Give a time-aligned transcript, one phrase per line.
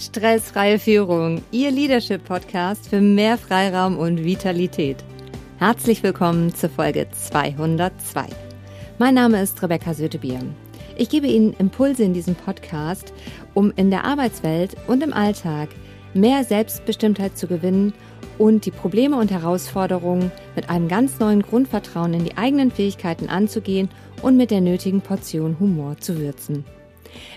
[0.00, 4.96] Stressfreie Führung, Ihr Leadership-Podcast für mehr Freiraum und Vitalität.
[5.58, 8.24] Herzlich willkommen zur Folge 202.
[8.98, 10.40] Mein Name ist Rebecca Sötebier.
[10.96, 13.12] Ich gebe Ihnen Impulse in diesem Podcast,
[13.52, 15.68] um in der Arbeitswelt und im Alltag
[16.14, 17.92] mehr Selbstbestimmtheit zu gewinnen
[18.38, 23.90] und die Probleme und Herausforderungen mit einem ganz neuen Grundvertrauen in die eigenen Fähigkeiten anzugehen
[24.22, 26.64] und mit der nötigen Portion Humor zu würzen.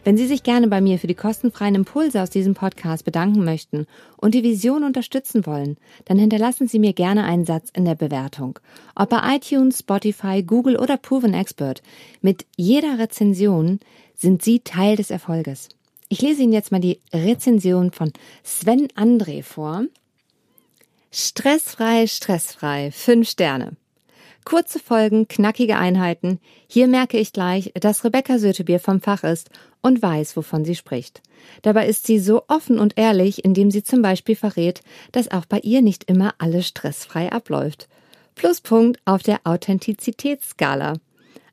[0.04, 3.86] Wenn Sie sich gerne bei mir für die kostenfreien Impulse aus diesem Podcast bedanken möchten
[4.18, 8.60] und die Vision unterstützen wollen, dann hinterlassen Sie mir gerne einen Satz in der Bewertung.
[8.96, 11.82] Ob bei iTunes, Spotify, Google oder Proven Expert.
[12.22, 13.80] Mit jeder Rezension
[14.16, 15.70] sind Sie Teil des Erfolges.
[16.10, 18.12] Ich lese Ihnen jetzt mal die Rezension von
[18.44, 19.86] Sven André vor.
[21.12, 22.92] Stressfrei, stressfrei.
[22.92, 23.78] Fünf Sterne.
[24.46, 26.40] Kurze Folgen, knackige Einheiten.
[26.68, 29.50] Hier merke ich gleich, dass Rebecca Sötebier vom Fach ist
[29.82, 31.22] und weiß, wovon sie spricht.
[31.62, 35.60] Dabei ist sie so offen und ehrlich, indem sie zum Beispiel verrät, dass auch bei
[35.60, 37.88] ihr nicht immer alles stressfrei abläuft.
[38.36, 40.96] Pluspunkt auf der Authentizitätsskala.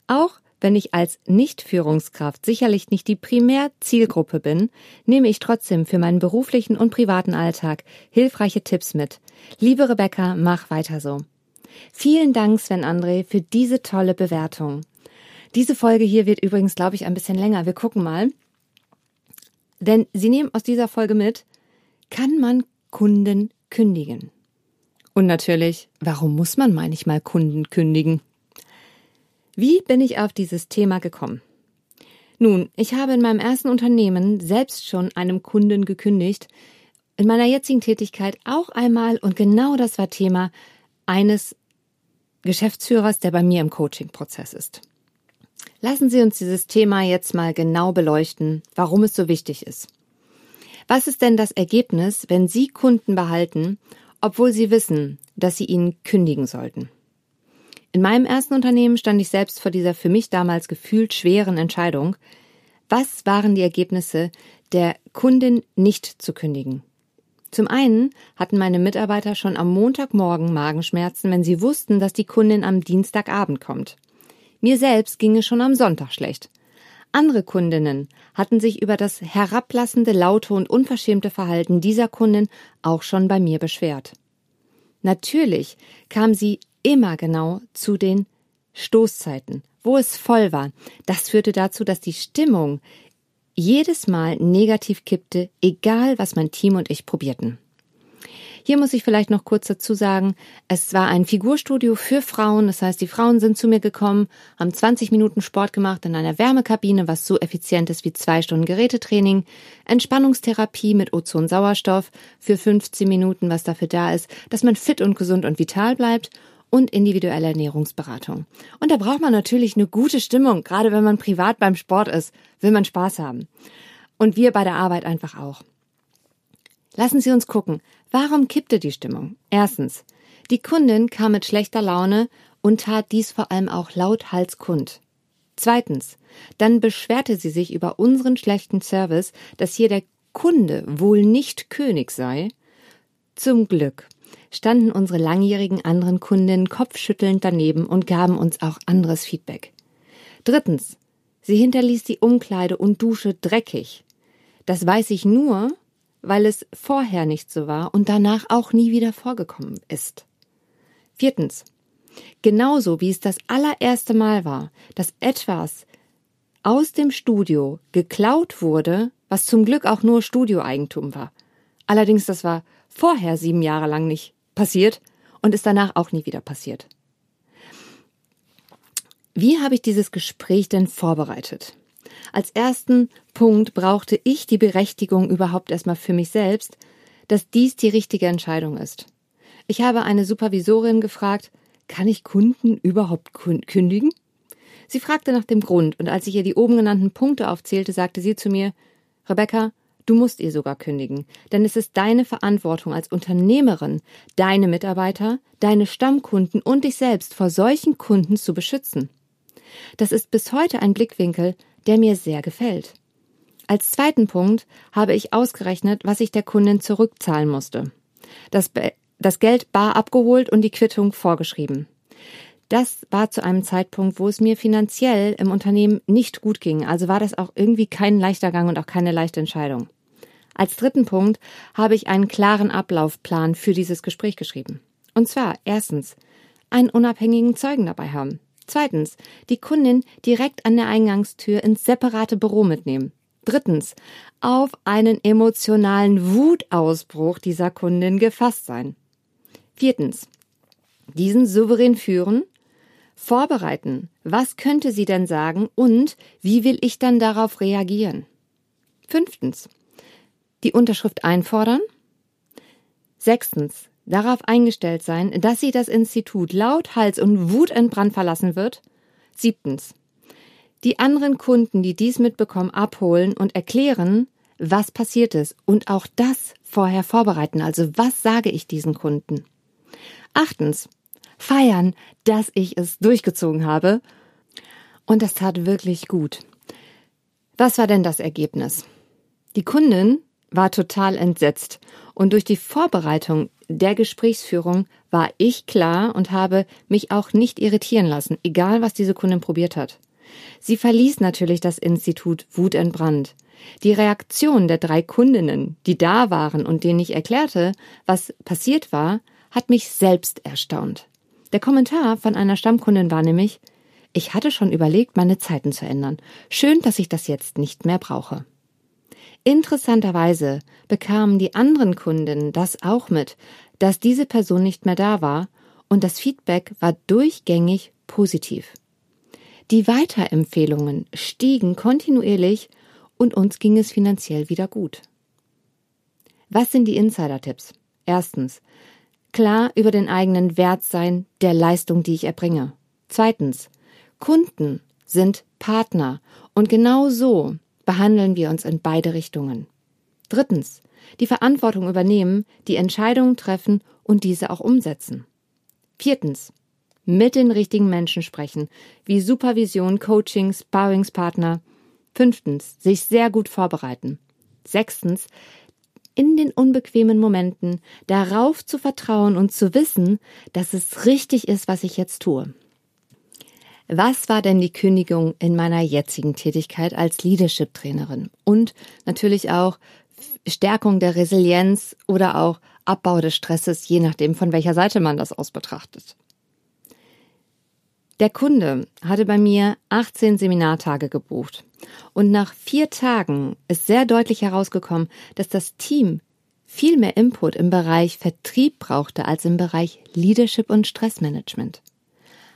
[0.06, 4.70] Auch wenn ich als Nicht-Führungskraft sicherlich nicht die Primärzielgruppe bin,
[5.06, 9.20] nehme ich trotzdem für meinen beruflichen und privaten Alltag hilfreiche Tipps mit.
[9.59, 11.19] Liebe Rebecca, mach weiter so.
[11.93, 14.83] Vielen Dank, Sven André, für diese tolle Bewertung.
[15.55, 17.67] Diese Folge hier wird übrigens, glaube ich, ein bisschen länger.
[17.67, 18.31] Wir gucken mal.
[19.81, 21.45] Denn Sie nehmen aus dieser Folge mit,
[22.11, 24.31] kann man Kunden kündigen?
[25.15, 28.21] Und natürlich, warum muss man manchmal Kunden kündigen?
[29.57, 31.43] Wie bin ich auf dieses Thema gekommen?
[32.39, 36.49] Nun, ich habe in meinem ersten Unternehmen selbst schon einem Kunden gekündigt,
[37.17, 40.51] in meiner jetzigen Tätigkeit auch einmal und genau das war Thema
[41.05, 41.55] eines
[42.43, 44.81] Geschäftsführers, der bei mir im Coaching-Prozess ist.
[45.81, 49.89] Lassen Sie uns dieses Thema jetzt mal genau beleuchten, warum es so wichtig ist.
[50.89, 53.79] Was ist denn das Ergebnis, wenn Sie Kunden behalten,
[54.21, 56.91] obwohl Sie wissen, dass Sie ihnen kündigen sollten?
[57.93, 62.17] In meinem ersten Unternehmen stand ich selbst vor dieser für mich damals gefühlt schweren Entscheidung.
[62.89, 64.31] Was waren die Ergebnisse
[64.73, 66.83] der Kundin nicht zu kündigen?
[67.50, 72.62] Zum einen hatten meine Mitarbeiter schon am Montagmorgen Magenschmerzen, wenn sie wussten, dass die Kundin
[72.65, 73.97] am Dienstagabend kommt.
[74.61, 76.50] Mir selbst ging es schon am Sonntag schlecht.
[77.12, 82.49] Andere Kundinnen hatten sich über das herablassende, laute und unverschämte Verhalten dieser Kundin
[82.83, 84.12] auch schon bei mir beschwert.
[85.03, 85.77] Natürlich
[86.09, 88.27] kam sie immer genau zu den
[88.75, 90.71] Stoßzeiten, wo es voll war.
[91.06, 92.81] Das führte dazu, dass die Stimmung
[93.60, 97.59] jedes Mal negativ kippte, egal was mein Team und ich probierten.
[98.62, 100.34] Hier muss ich vielleicht noch kurz dazu sagen,
[100.69, 104.28] es war ein Figurstudio für Frauen, das heißt, die Frauen sind zu mir gekommen,
[104.59, 108.66] haben 20 Minuten Sport gemacht in einer Wärmekabine, was so effizient ist wie zwei Stunden
[108.66, 109.44] Gerätetraining,
[109.87, 115.44] Entspannungstherapie mit Ozonsauerstoff für 15 Minuten, was dafür da ist, dass man fit und gesund
[115.44, 116.31] und vital bleibt
[116.70, 118.47] und individuelle Ernährungsberatung.
[118.78, 122.32] Und da braucht man natürlich eine gute Stimmung, gerade wenn man privat beim Sport ist,
[122.60, 123.48] will man Spaß haben.
[124.19, 125.62] Und wir bei der Arbeit einfach auch.
[126.97, 129.36] Lassen Sie uns gucken, warum kippte die Stimmung?
[129.50, 130.04] Erstens,
[130.50, 132.28] die Kundin kam mit schlechter Laune
[132.62, 135.00] und tat dies vor allem auch lauthals kund.
[135.56, 136.16] Zweitens,
[136.58, 140.02] dann beschwerte sie sich über unseren schlechten Service, dass hier der
[140.32, 142.48] Kunde wohl nicht König sei.
[143.34, 144.06] Zum Glück
[144.51, 149.73] standen unsere langjährigen anderen Kundinnen kopfschüttelnd daneben und gaben uns auch anderes Feedback.
[150.45, 150.97] Drittens,
[151.43, 154.05] sie hinterließ die Umkleide und Dusche dreckig.
[154.67, 155.73] Das weiß ich nur,
[156.23, 160.27] weil es vorher nicht so war und danach auch nie wieder vorgekommen ist.
[161.15, 161.65] Viertens,
[162.43, 165.87] genauso wie es das allererste Mal war, dass etwas
[166.62, 171.33] aus dem Studio geklaut wurde, was zum Glück auch nur Studioeigentum war.
[171.91, 175.01] Allerdings, das war vorher sieben Jahre lang nicht passiert
[175.43, 176.87] und ist danach auch nie wieder passiert.
[179.34, 181.75] Wie habe ich dieses Gespräch denn vorbereitet?
[182.33, 186.76] Als ersten Punkt brauchte ich die Berechtigung überhaupt erstmal für mich selbst,
[187.26, 189.06] dass dies die richtige Entscheidung ist.
[189.67, 191.50] Ich habe eine Supervisorin gefragt,
[191.88, 194.11] kann ich Kunden überhaupt kündigen?
[194.87, 198.20] Sie fragte nach dem Grund, und als ich ihr die oben genannten Punkte aufzählte, sagte
[198.20, 198.75] sie zu mir
[199.29, 199.73] Rebecca,
[200.11, 204.03] Du musst ihr sogar kündigen, denn es ist deine Verantwortung als Unternehmerin,
[204.35, 209.09] deine Mitarbeiter, deine Stammkunden und dich selbst vor solchen Kunden zu beschützen.
[209.99, 211.55] Das ist bis heute ein Blickwinkel,
[211.87, 212.95] der mir sehr gefällt.
[213.69, 217.93] Als zweiten Punkt habe ich ausgerechnet, was ich der Kundin zurückzahlen musste.
[218.51, 218.73] Das,
[219.21, 221.87] das Geld bar abgeholt und die Quittung vorgeschrieben.
[222.69, 227.07] Das war zu einem Zeitpunkt, wo es mir finanziell im Unternehmen nicht gut ging, also
[227.07, 229.89] war das auch irgendwie kein leichter Gang und auch keine leichte Entscheidung.
[230.55, 231.41] Als dritten Punkt
[231.75, 234.81] habe ich einen klaren Ablaufplan für dieses Gespräch geschrieben.
[235.14, 236.17] Und zwar erstens,
[236.70, 238.41] einen unabhängigen Zeugen dabei haben.
[238.67, 239.17] Zweitens,
[239.49, 243.12] die Kundin direkt an der Eingangstür ins separate Büro mitnehmen.
[243.44, 243.97] Drittens,
[244.41, 248.94] auf einen emotionalen Wutausbruch dieser Kundin gefasst sein.
[249.75, 250.29] Viertens,
[251.14, 252.44] diesen souverän führen,
[253.17, 254.08] vorbereiten.
[254.25, 258.26] Was könnte sie denn sagen und wie will ich dann darauf reagieren?
[259.08, 259.69] Fünftens,
[260.65, 261.81] die Unterschrift einfordern.
[263.19, 268.83] Sechstens, darauf eingestellt sein, dass sie das Institut laut, Hals und wutentbrannt verlassen wird.
[269.37, 269.95] Siebtens,
[270.85, 274.29] die anderen Kunden, die dies mitbekommen, abholen und erklären,
[274.59, 277.62] was passiert ist und auch das vorher vorbereiten.
[277.62, 279.45] Also was sage ich diesen Kunden?
[280.35, 280.89] Achtens,
[281.39, 284.01] feiern, dass ich es durchgezogen habe.
[285.07, 286.41] Und das tat wirklich gut.
[287.57, 288.85] Was war denn das Ergebnis?
[289.57, 290.19] Die Kundin
[290.50, 291.81] war total entsetzt
[292.14, 298.06] und durch die Vorbereitung der Gesprächsführung war ich klar und habe mich auch nicht irritieren
[298.06, 299.99] lassen, egal was diese Kundin probiert hat.
[300.61, 303.35] Sie verließ natürlich das Institut wutentbrannt.
[303.82, 307.73] Die Reaktion der drei Kundinnen, die da waren und denen ich erklärte,
[308.06, 309.20] was passiert war,
[309.50, 311.08] hat mich selbst erstaunt.
[311.52, 313.61] Der Kommentar von einer Stammkundin war nämlich,
[314.12, 316.19] ich hatte schon überlegt, meine Zeiten zu ändern.
[316.49, 318.44] Schön, dass ich das jetzt nicht mehr brauche.
[319.44, 323.37] Interessanterweise bekamen die anderen Kundinnen das auch mit,
[323.78, 325.48] dass diese Person nicht mehr da war,
[325.88, 328.75] und das Feedback war durchgängig positiv.
[329.70, 332.69] Die Weiterempfehlungen stiegen kontinuierlich
[333.16, 335.02] und uns ging es finanziell wieder gut.
[336.48, 337.75] Was sind die Insider-Tipps?
[338.06, 338.60] Erstens,
[339.32, 342.72] klar über den eigenen Wert sein der Leistung, die ich erbringe.
[343.08, 343.69] Zweitens,
[344.19, 346.20] Kunden sind Partner
[346.54, 347.56] und genau so
[347.90, 349.66] behandeln wir uns in beide Richtungen.
[350.28, 350.81] Drittens,
[351.19, 355.26] die Verantwortung übernehmen, die Entscheidungen treffen und diese auch umsetzen.
[355.98, 356.52] Viertens,
[357.04, 358.69] mit den richtigen Menschen sprechen,
[359.04, 361.62] wie Supervision, Coaching, Sparringspartner.
[362.14, 364.20] Fünftens, sich sehr gut vorbereiten.
[364.64, 365.26] Sechstens,
[366.14, 370.20] in den unbequemen Momenten darauf zu vertrauen und zu wissen,
[370.52, 372.54] dass es richtig ist, was ich jetzt tue.
[373.92, 378.31] Was war denn die Kündigung in meiner jetzigen Tätigkeit als Leadership-Trainerin?
[378.44, 378.72] Und
[379.04, 379.81] natürlich auch
[380.46, 385.32] Stärkung der Resilienz oder auch Abbau des Stresses, je nachdem, von welcher Seite man das
[385.32, 386.14] aus betrachtet.
[388.20, 391.64] Der Kunde hatte bei mir 18 Seminartage gebucht.
[392.12, 396.20] Und nach vier Tagen ist sehr deutlich herausgekommen, dass das Team
[396.64, 401.82] viel mehr Input im Bereich Vertrieb brauchte als im Bereich Leadership und Stressmanagement.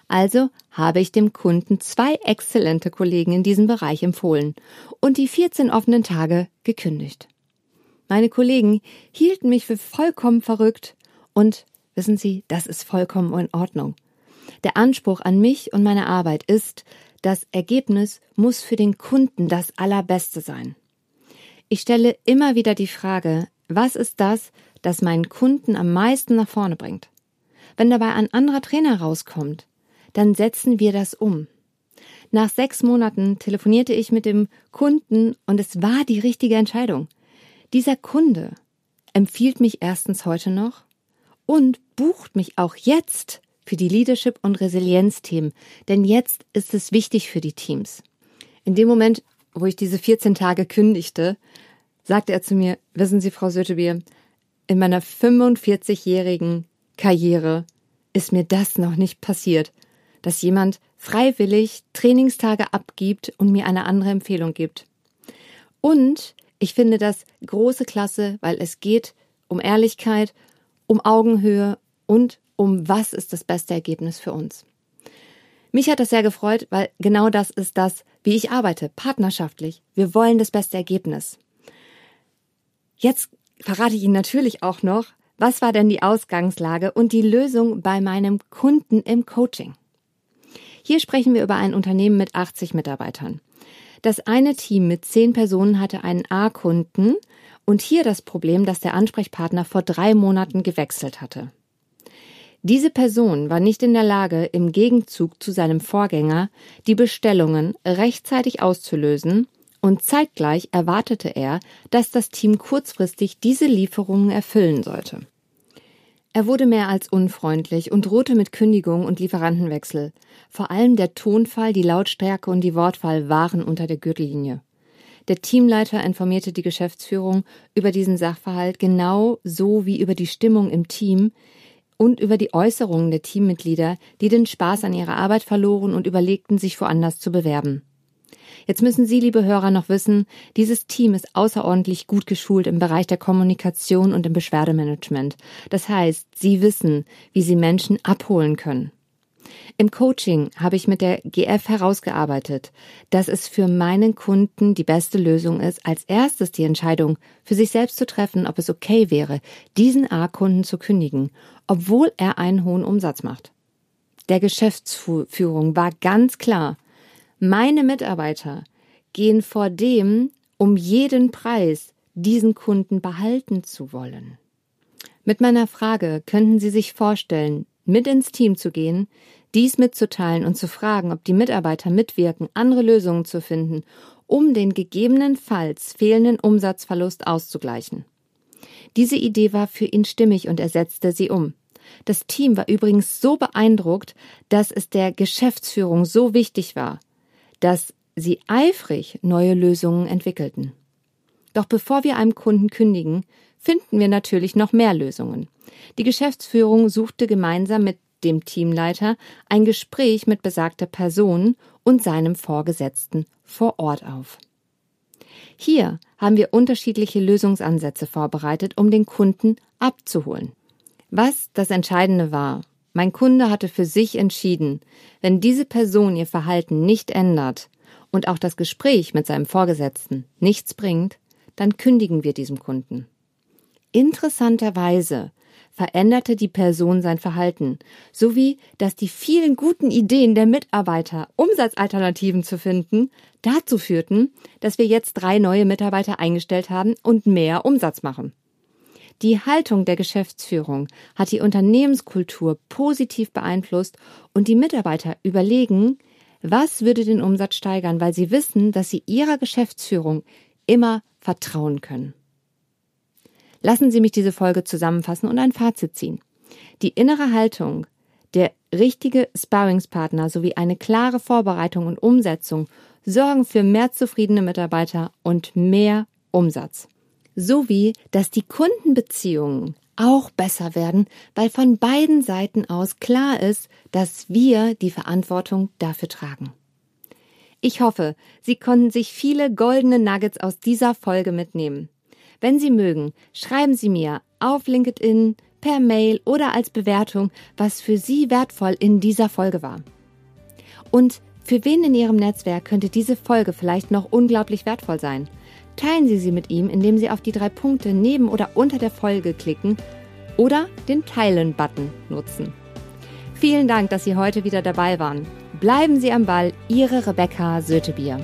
[0.09, 4.55] Also habe ich dem Kunden zwei exzellente Kollegen in diesem Bereich empfohlen
[5.01, 7.29] und die 14 offenen Tage gekündigt.
[8.09, 8.81] Meine Kollegen
[9.13, 10.95] hielten mich für vollkommen verrückt
[11.33, 11.65] und
[11.95, 13.95] wissen Sie, das ist vollkommen in Ordnung.
[14.63, 16.85] Der Anspruch an mich und meine Arbeit ist,
[17.23, 20.77] das Ergebnis muss für den Kunden das Allerbeste sein.
[21.69, 24.53] Ich stelle immer wieder die Frage, was ist das,
[24.83, 27.09] das meinen Kunden am meisten nach vorne bringt?
[27.77, 29.67] Wenn dabei ein anderer Trainer rauskommt,
[30.15, 31.47] dann setzen wir das um.
[32.31, 37.09] Nach sechs Monaten telefonierte ich mit dem Kunden und es war die richtige Entscheidung.
[37.73, 38.55] Dieser Kunde
[39.13, 40.85] empfiehlt mich erstens heute noch
[41.47, 45.53] und bucht mich auch jetzt für die Leadership- und Resilienzthemen,
[45.89, 48.03] denn jetzt ist es wichtig für die Teams.
[48.65, 49.23] In dem Moment,
[49.55, 51.37] wo ich diese 14 Tage kündigte,
[52.03, 54.03] sagte er zu mir, wissen Sie, Frau Sötebier,
[54.67, 56.65] in meiner 45-jährigen
[56.97, 57.65] Karriere
[58.13, 59.73] ist mir das noch nicht passiert,
[60.25, 64.87] dass jemand freiwillig Trainingstage abgibt und mir eine andere Empfehlung gibt.
[65.81, 69.15] Und ich finde das große Klasse, weil es geht
[69.49, 70.33] um Ehrlichkeit,
[70.87, 74.65] um Augenhöhe und um was ist das beste Ergebnis für uns.
[75.73, 79.83] Mich hat das sehr gefreut, weil genau das ist das, wie ich arbeite, partnerschaftlich.
[79.95, 81.39] Wir wollen das beste Ergebnis.
[82.97, 83.29] Jetzt
[83.61, 88.01] verrate ich Ihnen natürlich auch noch, was war denn die Ausgangslage und die Lösung bei
[88.01, 89.75] meinem Kunden im Coaching.
[90.87, 93.41] Hier sprechen wir über ein Unternehmen mit 80 Mitarbeitern.
[94.03, 97.17] Das eine Team mit 10 Personen hatte einen A-Kunden
[97.65, 101.51] und hier das Problem, dass der Ansprechpartner vor drei Monaten gewechselt hatte.
[102.63, 106.51] Diese Person war nicht in der Lage, im Gegenzug zu seinem Vorgänger
[106.87, 109.49] die Bestellungen rechtzeitig auszulösen,
[109.81, 111.61] und zeitgleich erwartete er,
[111.91, 115.27] dass das Team kurzfristig diese Lieferungen erfüllen sollte.
[116.37, 120.13] Er wurde mehr als unfreundlich und drohte mit Kündigung und Lieferantenwechsel.
[120.51, 124.61] Vor allem der Tonfall, die Lautstärke und die Wortwahl waren unter der Gürtellinie.
[125.29, 127.45] Der Teamleiter informierte die Geschäftsführung
[127.77, 131.31] über diesen Sachverhalt genau so wie über die Stimmung im Team
[131.99, 136.59] und über die Äußerungen der Teammitglieder, die den Spaß an ihrer Arbeit verloren und überlegten,
[136.59, 137.83] sich woanders zu bewerben.
[138.67, 143.07] Jetzt müssen Sie, liebe Hörer, noch wissen, dieses Team ist außerordentlich gut geschult im Bereich
[143.07, 145.37] der Kommunikation und im Beschwerdemanagement.
[145.71, 148.91] Das heißt, Sie wissen, wie Sie Menschen abholen können.
[149.77, 152.73] Im Coaching habe ich mit der GF herausgearbeitet,
[153.11, 157.71] dass es für meinen Kunden die beste Lösung ist, als erstes die Entscheidung für sich
[157.71, 159.41] selbst zu treffen, ob es okay wäre,
[159.77, 161.31] diesen A-Kunden zu kündigen,
[161.67, 163.53] obwohl er einen hohen Umsatz macht.
[164.29, 166.77] Der Geschäftsführung war ganz klar,
[167.49, 168.65] meine Mitarbeiter
[169.13, 174.39] gehen vor dem, um jeden Preis diesen Kunden behalten zu wollen.
[175.25, 179.09] Mit meiner Frage könnten Sie sich vorstellen, mit ins Team zu gehen,
[179.55, 183.85] dies mitzuteilen und zu fragen, ob die Mitarbeiter mitwirken, andere Lösungen zu finden,
[184.27, 188.05] um den gegebenenfalls fehlenden Umsatzverlust auszugleichen.
[188.97, 191.55] Diese Idee war für ihn stimmig und er setzte sie um.
[192.05, 194.15] Das Team war übrigens so beeindruckt,
[194.49, 197.01] dass es der Geschäftsführung so wichtig war,
[197.61, 200.73] dass sie eifrig neue Lösungen entwickelten.
[201.53, 203.25] Doch bevor wir einem Kunden kündigen,
[203.59, 205.49] finden wir natürlich noch mehr Lösungen.
[205.99, 209.17] Die Geschäftsführung suchte gemeinsam mit dem Teamleiter
[209.49, 214.39] ein Gespräch mit besagter Person und seinem Vorgesetzten vor Ort auf.
[215.57, 220.53] Hier haben wir unterschiedliche Lösungsansätze vorbereitet, um den Kunden abzuholen.
[221.11, 222.63] Was das Entscheidende war,
[222.95, 224.81] mein Kunde hatte für sich entschieden,
[225.21, 227.69] wenn diese Person ihr Verhalten nicht ändert
[228.11, 231.19] und auch das Gespräch mit seinem Vorgesetzten nichts bringt,
[231.57, 233.07] dann kündigen wir diesem Kunden.
[233.93, 235.33] Interessanterweise
[235.73, 237.79] veränderte die Person sein Verhalten,
[238.13, 243.11] sowie dass die vielen guten Ideen der Mitarbeiter, Umsatzalternativen zu finden,
[243.43, 248.33] dazu führten, dass wir jetzt drei neue Mitarbeiter eingestellt haben und mehr Umsatz machen.
[249.23, 253.97] Die Haltung der Geschäftsführung hat die Unternehmenskultur positiv beeinflusst
[254.33, 255.99] und die Mitarbeiter überlegen,
[256.43, 260.25] was würde den Umsatz steigern, weil sie wissen, dass sie ihrer Geschäftsführung
[260.67, 262.13] immer vertrauen können.
[263.63, 266.21] Lassen Sie mich diese Folge zusammenfassen und ein Fazit ziehen.
[266.83, 267.87] Die innere Haltung,
[268.35, 272.69] der richtige Sparringspartner sowie eine klare Vorbereitung und Umsetzung
[273.07, 276.89] sorgen für mehr zufriedene Mitarbeiter und mehr Umsatz
[277.37, 284.29] sowie dass die Kundenbeziehungen auch besser werden, weil von beiden Seiten aus klar ist, dass
[284.29, 286.53] wir die Verantwortung dafür tragen.
[287.61, 291.89] Ich hoffe, Sie konnten sich viele goldene Nuggets aus dieser Folge mitnehmen.
[292.41, 297.97] Wenn Sie mögen, schreiben Sie mir auf LinkedIn, per Mail oder als Bewertung, was für
[297.97, 299.81] Sie wertvoll in dieser Folge war.
[300.91, 305.27] Und für wen in Ihrem Netzwerk könnte diese Folge vielleicht noch unglaublich wertvoll sein?
[305.77, 308.91] Teilen Sie sie mit ihm, indem Sie auf die drei Punkte neben oder unter der
[308.91, 309.77] Folge klicken
[310.37, 312.53] oder den Teilen-Button nutzen.
[313.35, 315.27] Vielen Dank, dass Sie heute wieder dabei waren.
[315.61, 318.19] Bleiben Sie am Ball, Ihre Rebecca Sötebier.